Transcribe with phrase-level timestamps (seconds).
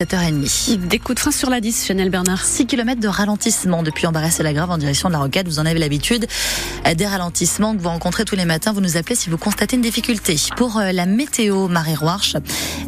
[0.00, 0.86] 7h30.
[0.86, 2.44] Des coups de frein sur la 10, Chanel Bernard.
[2.44, 5.48] 6 km de ralentissement depuis Embarrassé la Grave en direction de la Rocade.
[5.48, 6.28] Vous en avez l'habitude.
[6.96, 8.72] Des ralentissements que vous rencontrez tous les matins.
[8.72, 10.36] Vous nous appelez si vous constatez une difficulté.
[10.56, 12.36] Pour euh, la météo, Marie Roarch,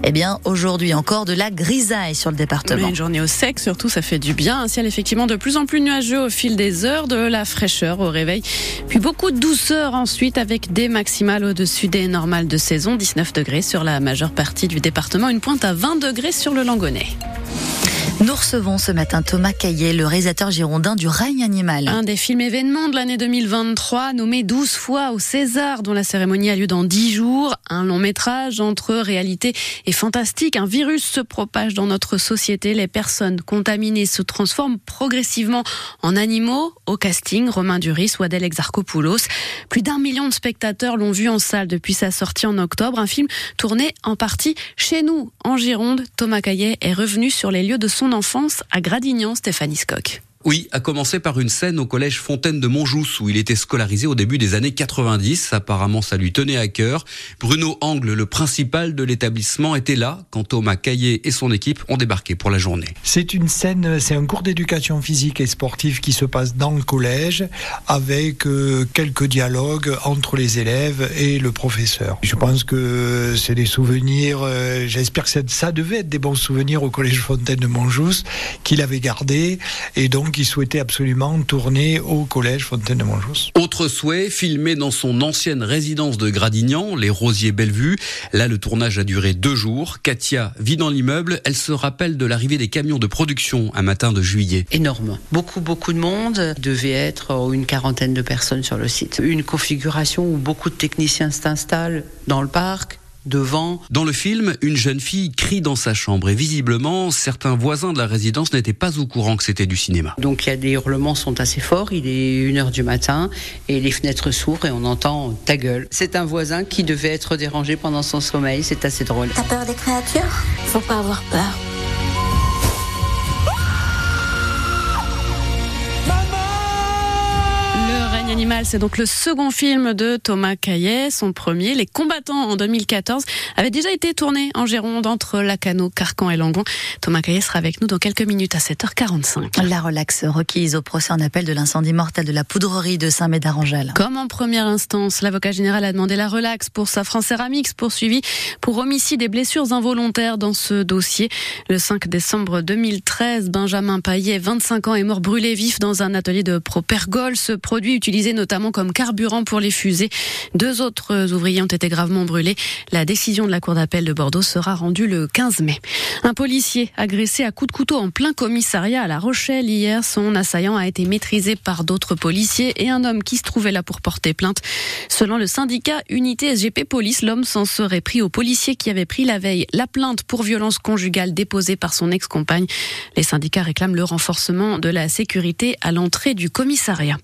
[0.04, 2.86] eh bien, aujourd'hui encore de la grisaille sur le département.
[2.86, 4.60] Une journée au sec, surtout, ça fait du bien.
[4.60, 7.98] Un ciel effectivement de plus en plus nuageux au fil des heures, de la fraîcheur
[7.98, 8.42] au réveil.
[8.88, 12.94] Puis beaucoup de douceur ensuite avec des maximales au-dessus des normales de saison.
[12.94, 15.28] 19 degrés sur la majeure partie du département.
[15.28, 16.62] Une pointe à 20 degrés sur le
[17.00, 17.69] Money.
[18.22, 21.88] Nous recevons ce matin Thomas Caillet, le réalisateur girondin du règne animal.
[21.88, 26.50] Un des films événements de l'année 2023, nommé 12 fois au César, dont la cérémonie
[26.50, 27.54] a lieu dans 10 jours.
[27.70, 29.54] Un long métrage entre réalité
[29.86, 30.56] et fantastique.
[30.56, 32.74] Un virus se propage dans notre société.
[32.74, 35.64] Les personnes contaminées se transforment progressivement
[36.02, 36.74] en animaux.
[36.84, 39.28] Au casting, Romain Duris ou Adèle Exarchopoulos.
[39.70, 42.98] Plus d'un million de spectateurs l'ont vu en salle depuis sa sortie en octobre.
[42.98, 46.02] Un film tourné en partie chez nous, en Gironde.
[46.18, 50.22] Thomas Caillet est revenu sur les lieux de son enfance à Gradignan, Stéphanie Scott.
[50.46, 54.06] Oui, à commencer par une scène au collège Fontaine de Montjousse où il était scolarisé
[54.06, 55.52] au début des années 90.
[55.52, 57.04] Apparemment, ça lui tenait à cœur.
[57.38, 61.98] Bruno Angle, le principal de l'établissement, était là quand Thomas Caillé et son équipe ont
[61.98, 62.86] débarqué pour la journée.
[63.02, 66.82] C'est une scène, c'est un cours d'éducation physique et sportive qui se passe dans le
[66.82, 67.46] collège
[67.86, 72.16] avec euh, quelques dialogues entre les élèves et le professeur.
[72.22, 76.82] Je pense que c'est des souvenirs, euh, j'espère que ça devait être des bons souvenirs
[76.82, 78.24] au collège Fontaine de Montjousse
[78.64, 79.58] qu'il avait gardé
[79.96, 83.50] et donc qui souhaitait absolument tourner au collège Fontaine de Montjousse.
[83.54, 87.96] Autre souhait, filmé dans son ancienne résidence de Gradignan, les Rosiers Bellevue.
[88.32, 89.98] Là, le tournage a duré deux jours.
[90.02, 91.40] Katia vit dans l'immeuble.
[91.44, 94.66] Elle se rappelle de l'arrivée des camions de production un matin de juillet.
[94.70, 95.18] Énorme.
[95.32, 96.54] Beaucoup, beaucoup de monde.
[96.60, 99.20] Devait être une quarantaine de personnes sur le site.
[99.22, 103.80] Une configuration où beaucoup de techniciens s'installent dans le parc devant.
[103.90, 107.98] Dans le film, une jeune fille crie dans sa chambre et visiblement, certains voisins de
[107.98, 110.14] la résidence n'étaient pas au courant que c'était du cinéma.
[110.18, 113.30] Donc il y a des hurlements sont assez forts, il est 1h du matin
[113.68, 115.88] et les fenêtres s'ouvrent et on entend ta gueule.
[115.90, 119.28] C'est un voisin qui devait être dérangé pendant son sommeil, c'est assez drôle.
[119.34, 120.30] T'as peur des créatures?
[120.66, 121.69] Faut pas avoir peur.
[128.60, 131.74] Animal, c'est donc le second film de Thomas Caillet, son premier.
[131.74, 133.24] Les combattants en 2014
[133.56, 136.64] avait déjà été tourné en Gironde entre Lacano, Carcan et Langon.
[137.00, 139.66] Thomas Caillet sera avec nous dans quelques minutes à 7h45.
[139.66, 143.92] La relaxe requise au procès en appel de l'incendie mortel de la poudrerie de Saint-Médard-en-Jalles.
[143.94, 148.20] Comme en première instance, l'avocat général a demandé la relaxe pour sa France Ceramics poursuivi
[148.60, 151.28] pour homicide et blessures involontaires dans ce dossier.
[151.68, 156.42] Le 5 décembre 2013, Benjamin Paillet, 25 ans, est mort brûlé vif dans un atelier
[156.42, 157.36] de Propergol.
[157.36, 160.10] Ce produit utilisé notamment comme carburant pour les fusées.
[160.54, 162.56] Deux autres ouvriers ont été gravement brûlés.
[162.90, 165.78] La décision de la Cour d'appel de Bordeaux sera rendue le 15 mai.
[166.24, 170.02] Un policier agressé à coups de couteau en plein commissariat à La Rochelle hier.
[170.02, 173.84] Son assaillant a été maîtrisé par d'autres policiers et un homme qui se trouvait là
[173.84, 174.58] pour porter plainte.
[175.08, 179.24] Selon le syndicat Unité SGP Police, l'homme s'en serait pris au policier qui avait pris
[179.24, 182.66] la veille la plainte pour violence conjugale déposée par son ex-compagne.
[183.16, 187.16] Les syndicats réclament le renforcement de la sécurité à l'entrée du commissariat.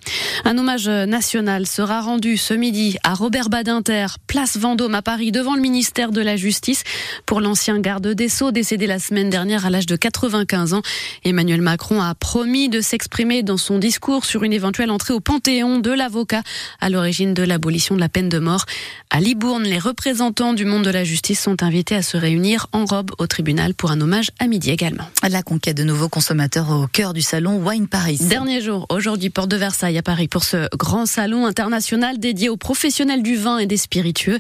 [0.45, 5.55] Un hommage national sera rendu ce midi à Robert Badinter, place Vendôme à Paris, devant
[5.55, 6.85] le ministère de la Justice,
[7.25, 10.83] pour l'ancien garde des Sceaux décédé la semaine dernière à l'âge de 95 ans.
[11.25, 15.79] Emmanuel Macron a promis de s'exprimer dans son discours sur une éventuelle entrée au Panthéon
[15.79, 16.43] de l'avocat
[16.81, 18.67] à l'origine de l'abolition de la peine de mort.
[19.11, 22.85] À Libourne, les représentants du monde de la justice sont invités à se réunir en
[22.85, 25.09] robe au tribunal pour un hommage à midi également.
[25.27, 28.19] La conquête de nouveaux consommateurs au cœur du salon Wine Paris.
[28.21, 32.57] Dernier jour, aujourd'hui, porte de Versailles à Paris pour ce grand salon international dédié aux
[32.57, 34.39] professionnels du vin et des spiritueux.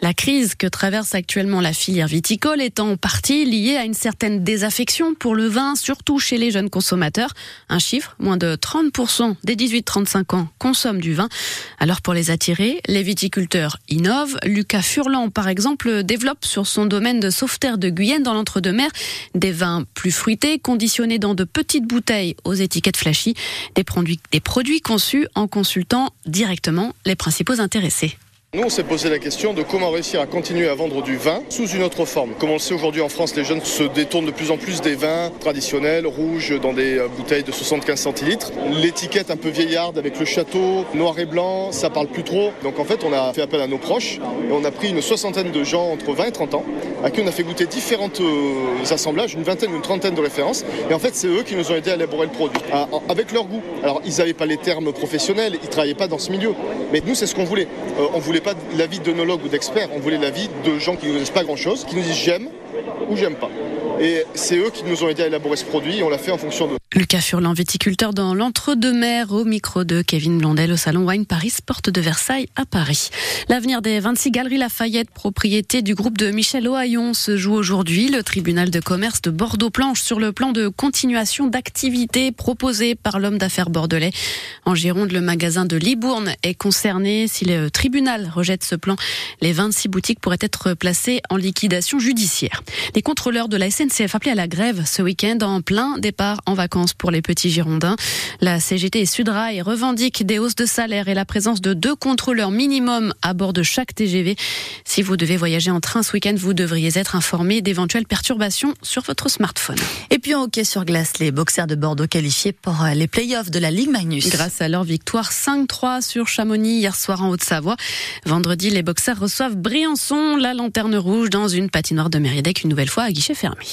[0.00, 4.44] La crise que traverse actuellement la filière viticole est en partie liée à une certaine
[4.44, 7.34] désaffection pour le vin, surtout chez les jeunes consommateurs.
[7.68, 11.28] Un chiffre, moins de 30% des 18-35 ans consomment du vin.
[11.78, 14.38] Alors pour les attirer, les viticulteurs innovent.
[14.44, 18.90] Lucas Furlan, par exemple, développe sur son domaine de sauveterre de Guyenne dans l'entre-deux-mer
[19.34, 23.34] des vins plus fruités, conditionnés dans de petites bouteilles aux étiquettes flashy,
[23.74, 23.84] des
[24.40, 25.46] produits, conçus en
[25.88, 28.16] consultant directement les principaux intéressés.
[28.54, 31.42] Nous, on s'est posé la question de comment réussir à continuer à vendre du vin
[31.50, 32.30] sous une autre forme.
[32.38, 34.80] Comme on le sait aujourd'hui en France, les jeunes se détournent de plus en plus
[34.80, 38.52] des vins traditionnels, rouges, dans des euh, bouteilles de 75 centilitres.
[38.70, 42.52] L'étiquette un peu vieillarde avec le château, noir et blanc, ça parle plus trop.
[42.62, 45.02] Donc en fait, on a fait appel à nos proches et on a pris une
[45.02, 46.64] soixantaine de gens entre 20 et 30 ans
[47.04, 50.64] à qui on a fait goûter différents euh, assemblages, une vingtaine une trentaine de références.
[50.90, 52.60] Et en fait, c'est eux qui nous ont aidé à élaborer le produit,
[53.08, 53.62] avec leur goût.
[53.82, 56.54] Alors, ils n'avaient pas les termes professionnels, ils travaillaient pas dans ce milieu.
[56.92, 57.68] Mais nous, c'est ce qu'on voulait.
[57.98, 58.06] Euh,
[58.40, 61.84] pas l'avis d'onologues ou d'experts, on voulait l'avis de gens qui ne connaissent pas grand-chose,
[61.84, 62.48] qui nous disent j'aime
[63.08, 63.50] ou j'aime pas.
[64.00, 66.30] Et c'est eux qui nous ont aidé à élaborer ce produit et on l'a fait
[66.30, 66.77] en fonction de.
[66.94, 71.90] Lucas Furlan, viticulteur dans l'entre-deux-mers, au micro de Kevin Blondel au salon Wine Paris, porte
[71.90, 73.10] de Versailles à Paris.
[73.50, 78.08] L'avenir des 26 Galeries Lafayette, propriété du groupe de Michel Ohaillon, se joue aujourd'hui.
[78.08, 83.18] Le tribunal de commerce de Bordeaux planche sur le plan de continuation d'activité proposé par
[83.20, 84.12] l'homme d'affaires bordelais.
[84.64, 87.28] En Gironde, le magasin de Libourne est concerné.
[87.28, 88.96] Si le tribunal rejette ce plan,
[89.42, 92.62] les 26 boutiques pourraient être placées en liquidation judiciaire.
[92.94, 96.54] Les contrôleurs de la SNCF appelés à la grève ce week-end en plein départ en
[96.54, 97.96] vacances pour les petits Girondins.
[98.40, 102.50] La CGT et Sudrail revendiquent des hausses de salaire et la présence de deux contrôleurs
[102.50, 104.36] minimum à bord de chaque TGV.
[104.84, 109.02] Si vous devez voyager en train ce week-end, vous devriez être informé d'éventuelles perturbations sur
[109.02, 109.78] votre smartphone.
[110.10, 113.50] Et puis en hockey sur glace, les boxers de Bordeaux qualifiés pour euh, les playoffs
[113.50, 114.28] de la Ligue Magnus.
[114.30, 117.76] Grâce à leur victoire 5-3 sur Chamonix hier soir en Haute-Savoie.
[118.24, 122.88] Vendredi, les boxers reçoivent Briançon, la lanterne rouge, dans une patinoire de Mériadec, une nouvelle
[122.88, 123.64] fois à guichet fermé.